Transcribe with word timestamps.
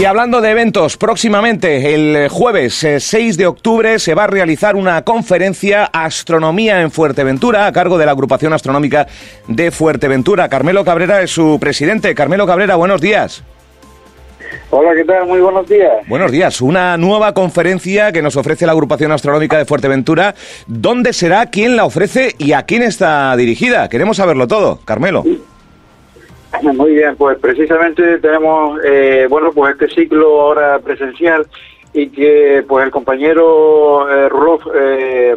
Y 0.00 0.06
hablando 0.06 0.40
de 0.40 0.50
eventos, 0.50 0.96
próximamente, 0.96 1.92
el 1.92 2.30
jueves 2.30 2.86
6 2.98 3.14
eh, 3.14 3.36
de 3.36 3.46
octubre, 3.46 3.98
se 3.98 4.14
va 4.14 4.24
a 4.24 4.28
realizar 4.28 4.74
una 4.74 5.02
conferencia 5.02 5.84
Astronomía 5.92 6.80
en 6.80 6.90
Fuerteventura 6.90 7.66
a 7.66 7.72
cargo 7.72 7.98
de 7.98 8.06
la 8.06 8.12
Agrupación 8.12 8.54
Astronómica 8.54 9.06
de 9.46 9.70
Fuerteventura. 9.70 10.48
Carmelo 10.48 10.86
Cabrera 10.86 11.20
es 11.20 11.32
su 11.32 11.58
presidente. 11.60 12.14
Carmelo 12.14 12.46
Cabrera, 12.46 12.76
buenos 12.76 13.02
días. 13.02 13.44
Hola, 14.70 14.94
¿qué 14.94 15.04
tal? 15.04 15.26
Muy 15.26 15.40
buenos 15.40 15.68
días. 15.68 15.92
Buenos 16.08 16.32
días. 16.32 16.62
Una 16.62 16.96
nueva 16.96 17.34
conferencia 17.34 18.10
que 18.10 18.22
nos 18.22 18.36
ofrece 18.36 18.64
la 18.64 18.72
Agrupación 18.72 19.12
Astronómica 19.12 19.58
de 19.58 19.66
Fuerteventura. 19.66 20.34
¿Dónde 20.66 21.12
será? 21.12 21.50
¿Quién 21.50 21.76
la 21.76 21.84
ofrece? 21.84 22.34
¿Y 22.38 22.52
a 22.52 22.62
quién 22.62 22.82
está 22.82 23.36
dirigida? 23.36 23.90
Queremos 23.90 24.16
saberlo 24.16 24.48
todo. 24.48 24.80
Carmelo. 24.82 25.24
Muy 26.62 26.94
bien, 26.94 27.16
pues 27.16 27.38
precisamente 27.38 28.18
tenemos, 28.18 28.80
eh, 28.84 29.26
bueno, 29.30 29.52
pues 29.52 29.74
este 29.74 29.88
ciclo 29.88 30.40
ahora 30.40 30.78
presencial 30.80 31.46
y 31.92 32.08
que 32.08 32.64
pues 32.66 32.84
el 32.84 32.90
compañero 32.90 34.08
eh, 34.10 34.28
Rulof 34.28 34.62
eh, 34.74 35.36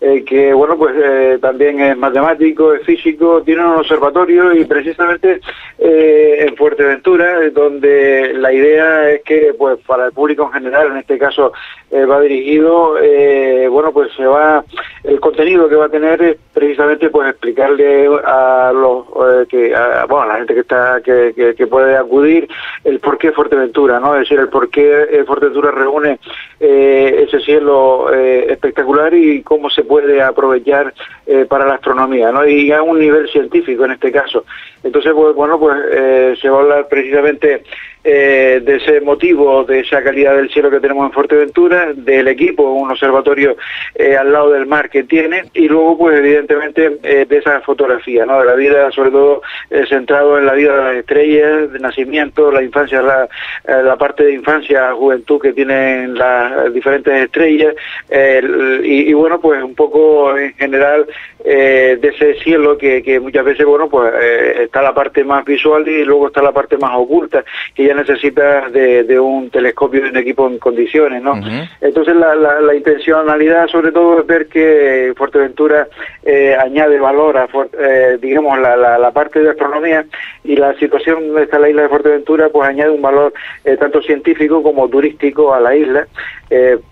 eh, 0.00 0.24
que 0.24 0.54
bueno 0.54 0.78
pues 0.78 0.94
eh, 0.96 1.38
también 1.40 1.80
es 1.80 1.96
matemático, 1.96 2.72
es 2.72 2.82
físico, 2.84 3.42
tiene 3.42 3.64
un 3.64 3.78
observatorio 3.78 4.54
y 4.54 4.64
precisamente 4.64 5.40
eh, 5.76 6.46
en 6.46 6.56
Fuerteventura, 6.56 7.50
donde 7.50 8.32
la 8.34 8.52
idea 8.52 9.10
es 9.10 9.22
que 9.24 9.54
pues 9.58 9.80
para 9.84 10.06
el 10.06 10.12
público 10.12 10.44
en 10.44 10.52
general, 10.52 10.92
en 10.92 10.98
este 10.98 11.18
caso 11.18 11.52
va 11.92 12.20
dirigido, 12.20 12.94
bueno 13.70 13.92
pues 13.92 14.12
se 14.14 14.24
va, 14.24 14.62
el 15.02 15.18
contenido 15.18 15.68
que 15.68 15.74
va 15.74 15.86
a 15.86 15.90
tener 15.90 16.22
es 16.22 16.36
precisamente 16.52 17.10
pues 17.10 17.30
explicarle 17.30 18.08
a 18.24 18.70
los 18.72 19.06
que 19.48 19.74
bueno 20.08 20.22
a 20.22 20.26
la 20.26 20.36
gente 20.36 20.54
que 20.54 20.60
está 20.60 21.00
que, 21.02 21.54
que, 21.56 21.66
puede 21.66 21.96
acudir 21.96 22.46
el 22.84 23.00
por 23.00 23.18
qué 23.18 23.32
Fuerteventura, 23.32 23.98
¿no? 23.98 24.14
Es 24.14 24.20
decir, 24.20 24.38
el 24.38 24.48
por 24.48 24.68
qué 24.70 25.24
Fuerteventura 25.26 25.70
reúne 25.70 26.20
ese 26.60 27.40
cielo 27.40 28.12
espectacular 28.12 29.14
y 29.14 29.42
cómo 29.42 29.70
se 29.70 29.84
puede 29.84 30.20
aprovechar 30.22 30.92
eh, 31.26 31.46
para 31.48 31.66
la 31.66 31.74
astronomía, 31.74 32.32
¿no? 32.32 32.46
Y 32.46 32.72
a 32.72 32.82
un 32.82 32.98
nivel 32.98 33.28
científico 33.28 33.84
en 33.84 33.92
este 33.92 34.10
caso. 34.10 34.44
Entonces, 34.82 35.12
pues, 35.14 35.34
bueno, 35.34 35.58
pues 35.58 35.76
eh, 35.92 36.36
se 36.40 36.48
va 36.48 36.58
a 36.58 36.60
hablar 36.62 36.88
precisamente 36.88 37.64
eh, 38.10 38.60
de 38.60 38.76
ese 38.76 39.00
motivo, 39.00 39.64
de 39.64 39.80
esa 39.80 40.02
calidad 40.02 40.36
del 40.36 40.50
cielo 40.50 40.70
que 40.70 40.80
tenemos 40.80 41.06
en 41.06 41.12
Fuerteventura, 41.12 41.92
del 41.94 42.28
equipo, 42.28 42.62
un 42.72 42.90
observatorio 42.90 43.56
al 44.18 44.32
lado 44.32 44.50
del 44.52 44.66
mar 44.66 44.88
que 44.88 45.02
tiene, 45.02 45.44
y 45.54 45.68
luego, 45.68 45.98
pues, 45.98 46.18
evidentemente, 46.18 46.90
de 46.90 47.36
esa 47.36 47.60
fotografía, 47.60 48.24
¿no? 48.24 48.40
De 48.40 48.46
la 48.46 48.54
vida, 48.54 48.90
sobre 48.92 49.10
todo, 49.10 49.42
centrado 49.88 50.38
en 50.38 50.46
la 50.46 50.54
vida 50.54 50.76
de 50.76 50.82
las 50.84 50.96
estrellas, 50.96 51.72
de 51.72 51.78
nacimiento, 51.78 52.50
la 52.50 52.62
infancia, 52.62 53.02
la, 53.02 53.96
parte 53.96 54.24
de 54.24 54.34
infancia, 54.34 54.92
juventud 54.92 55.40
que 55.40 55.52
tienen 55.52 56.14
las 56.14 56.72
diferentes 56.72 57.12
estrellas, 57.24 57.74
y, 58.84 59.12
bueno, 59.12 59.40
pues 59.40 59.62
un 59.62 59.74
poco 59.74 60.36
en 60.36 60.54
general 60.54 61.06
eh, 61.44 61.98
de 62.00 62.08
ese 62.08 62.34
cielo 62.42 62.76
que, 62.76 63.02
que, 63.02 63.20
muchas 63.20 63.44
veces, 63.44 63.64
bueno, 63.64 63.88
pues 63.88 64.12
eh, 64.20 64.64
está 64.64 64.82
la 64.82 64.92
parte 64.92 65.22
más 65.22 65.44
visual 65.44 65.86
y 65.86 66.04
luego 66.04 66.28
está 66.28 66.42
la 66.42 66.52
parte 66.52 66.76
más 66.76 66.92
oculta, 66.96 67.44
que 67.74 67.86
ya 67.86 67.94
necesita 67.94 68.68
de, 68.68 69.04
de 69.04 69.20
un 69.20 69.48
telescopio 69.50 70.04
y 70.04 70.10
un 70.10 70.16
equipo 70.16 70.48
en 70.48 70.58
condiciones, 70.58 71.22
¿no? 71.22 71.34
Entonces 71.80 72.16
la, 72.16 72.34
la, 72.34 72.60
la, 72.60 72.74
intencionalidad 72.74 73.68
sobre 73.68 73.92
todo 73.92 74.20
es 74.20 74.26
ver 74.26 74.46
que 74.46 75.12
Fuerteventura 75.16 75.88
eh, 76.24 76.56
añade 76.56 76.98
valor 76.98 77.38
a, 77.38 77.48
eh, 77.78 78.18
digamos, 78.20 78.58
la, 78.58 78.76
la, 78.76 78.98
la, 78.98 79.10
parte 79.12 79.40
de 79.40 79.50
astronomía 79.50 80.04
y 80.44 80.56
la 80.56 80.74
situación 80.74 81.28
donde 81.28 81.44
está 81.44 81.58
la 81.58 81.70
isla 81.70 81.82
de 81.82 81.88
Fuerteventura, 81.88 82.48
pues 82.48 82.68
añade 82.68 82.90
un 82.90 83.02
valor 83.02 83.32
eh, 83.64 83.76
tanto 83.76 84.02
científico 84.02 84.62
como 84.62 84.88
turístico 84.88 85.54
a 85.54 85.60
la 85.60 85.74
isla, 85.74 86.06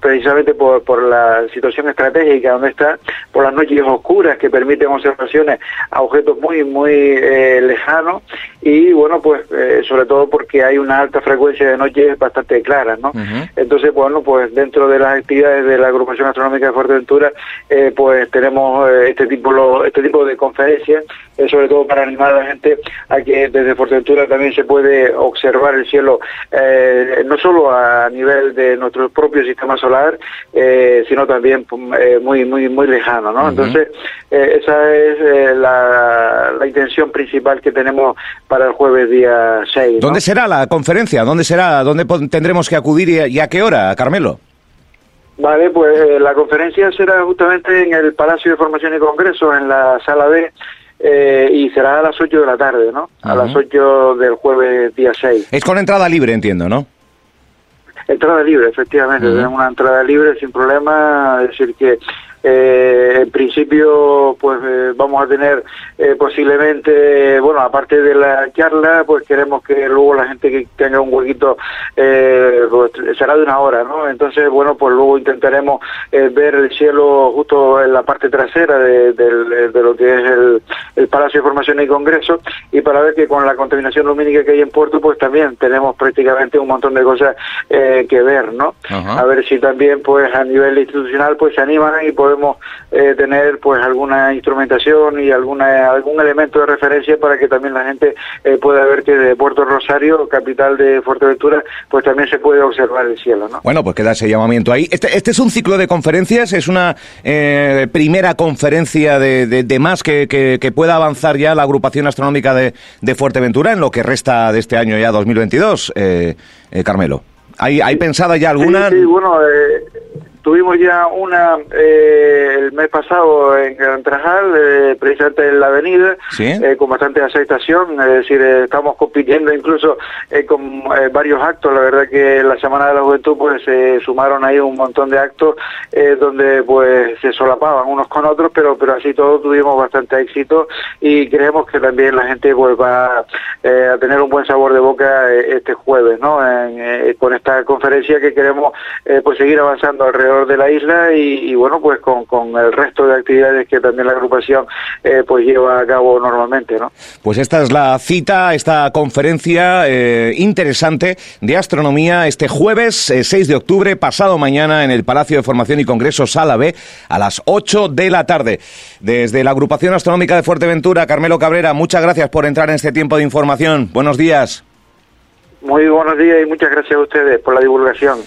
precisamente 0.01 0.53
por, 0.53 0.83
por 0.83 1.03
la 1.03 1.47
situación 1.55 1.89
estratégica 1.89 2.53
donde 2.53 2.69
está, 2.69 2.99
por 3.33 3.43
las 3.43 3.55
noches 3.55 3.81
oscuras 3.87 4.36
que 4.39 4.51
permiten 4.51 4.89
observaciones 4.89 5.61
a 5.91 6.03
objetos 6.03 6.39
muy, 6.39 6.65
muy 6.65 6.93
eh, 6.93 7.61
lejanos 7.63 8.23
y 8.63 8.93
bueno, 8.93 9.21
pues 9.21 9.51
eh, 9.53 9.83
sobre 9.87 10.07
todo 10.07 10.29
porque 10.29 10.63
hay 10.63 10.79
una 10.79 11.01
alta 11.01 11.21
frecuencia 11.21 11.71
de 11.71 11.77
noches 11.77 12.19
bastante 12.19 12.63
claras, 12.63 12.99
¿no? 12.99 13.13
Entonces, 13.55 13.93
bueno, 13.93 14.23
pues 14.23 14.55
dentro 14.55 14.89
de 14.89 14.99
las 14.99 15.19
actividades 15.19 15.65
de 15.67 15.79
la 15.79 15.89
Agrupación 15.89 16.29
Astronómica 16.29 16.67
de 16.67 16.73
Fuerteventura, 16.73 17.33
eh, 17.69 17.93
pues 17.95 18.31
tenemos 18.31 18.91
este 18.91 19.27
tipo 19.27 19.85
este 19.85 20.03
tipo 20.03 20.25
de 20.25 20.37
conferencias, 20.37 21.05
sobre 21.49 21.69
todo 21.69 21.87
para 21.87 22.03
animar 22.03 22.35
a 22.35 22.39
la 22.39 22.47
gente 22.47 22.79
a 23.09 23.21
que 23.21 23.49
desde 23.49 23.75
Fuerteventura 23.75 24.27
también 24.27 24.53
se 24.53 24.65
puede 24.65 25.15
observar 25.15 25.75
el 25.75 25.87
cielo, 25.87 26.19
no 27.25 27.39
solo 27.39 27.71
a 27.71 28.09
nivel 28.11 28.55
de 28.55 28.77
nuestro 28.77 29.09
propio 29.09 29.45
sistema 29.45 29.77
solar, 29.77 30.19
sino 31.09 31.27
también 31.27 31.65
pues, 31.65 32.23
muy, 32.23 32.45
muy, 32.45 32.69
muy 32.69 32.87
lejano, 32.87 33.33
¿no? 33.33 33.49
Entonces, 33.49 33.89
eh, 34.31 34.59
esa 34.61 34.95
es 34.95 35.19
eh, 35.21 35.55
la, 35.55 36.67
intención 36.67 37.13
principal 37.13 37.61
que 37.61 37.71
tenemos 37.71 38.17
para 38.49 38.67
el 38.67 38.73
jueves 38.73 39.09
día 39.09 39.61
6. 39.73 40.01
¿Dónde 40.01 40.21
será 40.21 40.49
la 40.49 40.67
conferencia? 40.67 41.23
¿Dónde 41.23 41.45
será? 41.45 41.85
¿Dónde 41.85 42.05
tendremos 42.29 42.69
que 42.69 42.75
acudir 42.75 43.09
y 43.09 43.39
a, 43.39 43.49
qué 43.49 43.63
hora, 43.63 43.95
Carmelo? 43.95 44.41
Vale, 45.39 45.71
pues 45.71 45.97
eh, 45.99 46.19
la 46.19 46.35
conferencia 46.35 46.91
será 46.93 47.23
justamente 47.23 47.85
en 47.85 47.95
el 47.95 48.15
Palacio 48.15 48.51
de 48.51 48.57
Formación 48.57 48.97
y 48.97 48.99
Congreso, 48.99 49.55
en 49.55 49.69
la 49.69 50.01
sala 50.05 50.27
B, 50.27 50.53
y 51.53 51.71
será 51.71 52.01
a 52.01 52.03
las 52.03 52.21
8 52.21 52.41
de 52.41 52.47
la 52.47 52.57
tarde, 52.57 52.91
¿no? 52.91 53.11
A 53.23 53.35
las 53.35 53.55
8 53.55 54.17
del 54.17 54.35
jueves 54.35 54.97
día 54.97 55.13
6. 55.15 55.49
Es 55.53 55.63
con 55.63 55.79
entrada 55.79 56.09
libre, 56.09 56.33
entiendo, 56.33 56.69
¿no? 56.69 56.87
Entrada 58.09 58.43
libre, 58.43 58.71
efectivamente, 58.71 59.27
tenemos 59.27 59.55
una 59.55 59.69
entrada 59.69 60.03
libre 60.03 60.39
sin 60.41 60.51
problema, 60.51 61.41
es 61.43 61.51
decir 61.51 61.75
que 61.75 61.99
eh, 62.49 63.23
en 63.23 63.31
principio, 63.33 64.37
pues 64.41 64.61
eh, 64.63 64.93
vamos 64.95 65.25
a 65.25 65.27
tener 65.27 65.65
eh, 65.99 66.15
posiblemente, 66.17 67.41
bueno, 67.41 67.59
aparte 67.59 68.01
de 68.01 68.15
la 68.15 68.53
charla, 68.53 69.03
pues 69.05 69.27
queremos 69.27 69.65
que 69.65 69.89
luego 69.89 70.15
la 70.15 70.29
gente 70.29 70.53
que 70.53 70.69
tenga 70.77 71.01
un 71.01 71.13
huequito 71.13 71.57
pues, 71.97 72.93
será 73.19 73.35
de 73.35 73.43
una 73.43 73.59
hora, 73.59 73.83
¿no? 73.83 74.09
Entonces, 74.09 74.49
bueno, 74.49 74.77
pues 74.77 74.95
luego 74.95 75.19
intentaremos 75.19 75.81
ver 76.13 76.55
el 76.55 76.71
cielo 76.71 77.33
justo 77.33 77.83
en 77.83 77.93
la 77.93 78.05
parte 78.05 78.29
trasera 78.29 78.79
de, 78.79 79.73
lo 79.75 79.97
que 79.97 80.15
es 80.15 80.31
el, 80.95 81.09
Palacio 81.09 81.41
de 81.41 81.49
Formación 81.49 81.81
y 81.81 81.87
Congreso 81.87 82.41
y 82.71 82.81
para 82.81 83.01
ver 83.01 83.15
que 83.15 83.27
con 83.27 83.45
la 83.45 83.57
contaminación 83.57 84.07
lumínica 84.07 84.45
que 84.45 84.53
hay 84.53 84.61
en 84.61 84.71
Puerto, 84.71 85.01
pues 85.01 85.19
también 85.19 85.57
tenemos 85.57 85.97
prácticamente 85.97 86.59
un 86.59 86.69
montón 86.69 86.95
de 86.95 87.03
cosas 87.03 87.35
que 87.69 88.23
ver, 88.23 88.53
¿no? 88.53 88.75
A 88.89 89.25
ver 89.25 89.45
si 89.47 89.59
también, 89.59 90.01
pues 90.03 90.33
a 90.33 90.45
nivel 90.45 90.79
institucional, 90.79 91.37
pues 91.37 91.55
se 91.55 91.61
animan 91.61 92.07
y 92.07 92.13
podemos 92.13 92.36
podemos 92.37 92.57
eh, 92.93 93.15
tener 93.17 93.59
pues 93.59 93.83
alguna 93.83 94.35
instrumentación 94.35 95.21
y 95.21 95.31
alguna 95.31 95.91
algún 95.91 96.21
elemento 96.21 96.61
de 96.61 96.67
referencia 96.67 97.17
para 97.19 97.39
que 97.39 97.49
también 97.49 97.75
la 97.75 97.85
gente 97.85 98.15
eh, 98.45 98.59
pueda 98.61 98.85
ver 98.85 99.03
que 99.03 99.13
de 99.13 99.37
Puerto 99.37 99.65
Rosario, 99.65 100.29
capital 100.29 100.77
de 100.77 101.01
Fuerteventura, 101.03 101.63
pues 101.89 102.05
también 102.05 102.29
se 102.29 102.39
puede 102.39 102.63
observar 102.63 103.07
el 103.07 103.19
cielo, 103.19 103.49
¿no? 103.49 103.61
Bueno, 103.63 103.83
pues 103.83 103.97
queda 103.97 104.13
ese 104.13 104.29
llamamiento 104.29 104.73
ahí. 104.73 104.89
Este, 104.91 105.17
este 105.17 105.31
es 105.31 105.39
un 105.39 105.51
ciclo 105.51 105.79
de 105.79 105.87
conferencias, 105.87 106.53
es 106.53 106.69
una 106.69 106.97
eh, 107.25 107.89
primera 107.91 108.35
conferencia 108.35 109.19
de, 109.19 109.47
de, 109.47 109.79
más 109.79 110.03
que, 110.03 110.29
que, 110.29 110.73
pueda 110.73 110.97
avanzar 110.97 111.37
ya 111.37 111.55
la 111.55 111.63
agrupación 111.63 112.07
astronómica 112.07 112.55
de, 112.55 112.75
de, 113.01 113.15
Fuerteventura 113.15 113.73
en 113.73 113.81
lo 113.81 113.91
que 113.91 114.03
resta 114.03 114.53
de 114.53 114.59
este 114.59 114.77
año 114.77 114.99
ya 114.99 115.11
2022, 115.11 115.93
Carmelo. 116.85 117.23
¿Hay, 117.59 117.81
¿Hay 117.81 117.97
pensada 117.97 118.37
ya 118.37 118.51
alguna? 118.51 118.91
Sí, 118.91 119.05
bueno, 119.05 119.39
Tuvimos 120.47 120.79
ya 120.79 121.09
una 121.09 121.57
eh, 121.73 122.55
el 122.61 122.71
mes 122.71 122.89
pasado 122.89 123.59
en 123.59 123.77
Gran 123.77 124.05
Trajal, 124.05 124.55
eh, 124.57 124.97
precisamente 124.97 125.49
en 125.49 125.59
la 125.59 125.67
avenida, 125.67 126.17
eh, 126.39 126.77
con 126.79 126.89
bastante 126.89 127.21
aceptación, 127.21 128.01
es 128.01 128.07
decir, 128.07 128.41
estamos 128.41 128.95
compitiendo 128.95 129.53
incluso 129.53 129.99
con 130.47 130.85
varios 131.13 131.43
actos, 131.43 131.75
la 131.75 131.81
verdad 131.81 132.09
que 132.09 132.45
la 132.45 132.57
Semana 132.61 132.87
de 132.87 132.95
la 132.95 133.01
Juventud 133.01 133.37
pues 133.37 133.65
se 133.65 133.99
sumaron 134.05 134.45
ahí 134.45 134.61
un 134.61 134.77
montón 134.77 135.11
de 135.11 135.19
actos 135.19 135.57
donde 136.21 136.63
pues 136.63 137.19
se 137.21 137.33
solapaban 137.33 137.89
unos 137.89 138.07
con 138.07 138.25
otros, 138.25 138.53
pero 138.55 138.79
pero 138.79 138.95
así 138.95 139.15
todo 139.15 139.41
tuvimos 139.41 139.77
bastante 139.77 140.21
éxito 140.21 140.69
y 141.01 141.29
creemos 141.29 141.67
que 141.67 141.81
también 141.81 142.15
la 142.15 142.27
gente 142.27 142.55
pues 142.55 142.79
va 142.79 143.19
a 143.19 143.99
tener 143.99 144.21
un 144.21 144.31
buen 144.31 144.47
sabor 144.47 144.73
de 144.73 144.79
boca 144.79 145.33
este 145.33 145.75
jueves, 145.75 146.21
¿no? 146.21 146.39
con 147.19 147.35
esta 147.35 147.65
conferencia 147.65 148.21
que 148.21 148.33
queremos 148.33 148.73
pues 149.25 149.39
seguir 149.39 149.59
avanzando 149.59 150.05
alrededor 150.05 150.36
de 150.45 150.57
la 150.57 150.71
isla 150.71 151.13
y, 151.15 151.55
bueno, 151.55 151.81
pues 151.81 152.01
con, 152.01 152.27
el 152.57 152.73
resto 152.73 153.07
de 153.07 153.15
actividades 153.15 153.69
que 153.69 153.81
también 153.81 154.07
la 154.07 154.13
agrupación 154.13 154.67
eh, 155.03 155.23
pues 155.27 155.47
lleva 155.47 155.81
a 155.81 155.87
cabo 155.87 156.19
normalmente, 156.21 156.79
¿no? 156.79 156.93
Pues 157.23 157.39
esta 157.39 157.63
es 157.63 157.73
la 157.73 157.99
cita, 157.99 158.55
esta 158.55 158.91
conferencia 158.93 159.89
eh, 159.89 160.35
interesante 160.37 161.17
de 161.41 161.57
astronomía 161.57 162.27
este 162.27 162.49
jueves 162.49 162.97
6 162.97 163.33
eh, 163.33 163.45
de 163.47 163.55
octubre, 163.55 163.97
pasado 163.97 164.37
mañana 164.37 164.85
en 164.85 164.91
el 164.91 165.05
Palacio 165.05 165.37
de 165.37 165.43
Formación 165.43 165.81
y 165.81 165.85
Congreso 165.85 166.27
Sala 166.27 166.57
B 166.57 166.75
a 167.09 167.19
las 167.19 167.41
8 167.45 167.89
de 167.89 168.11
la 168.11 168.27
tarde. 168.27 168.61
Desde 169.01 169.45
la 169.45 169.53
agrupación 169.53 169.95
astronómica 169.95 170.37
de 170.37 170.43
Fuerteventura, 170.43 171.07
Carmelo 171.07 171.39
Cabrera, 171.39 171.73
muchas 171.73 172.03
gracias 172.03 172.29
por 172.29 172.47
entrar 172.47 172.69
en 172.69 172.75
este 172.75 172.93
tiempo 172.93 173.17
de 173.17 173.23
información. 173.23 173.91
Buenos 173.93 174.17
días. 174.19 174.65
Muy 175.63 175.89
buenos 175.89 176.17
días 176.19 176.39
y 176.43 176.47
muchas 176.47 176.71
gracias 176.71 176.95
a 176.95 177.01
ustedes 177.01 177.41
por 177.41 177.55
la 177.55 177.61
divulgación. 177.61 178.19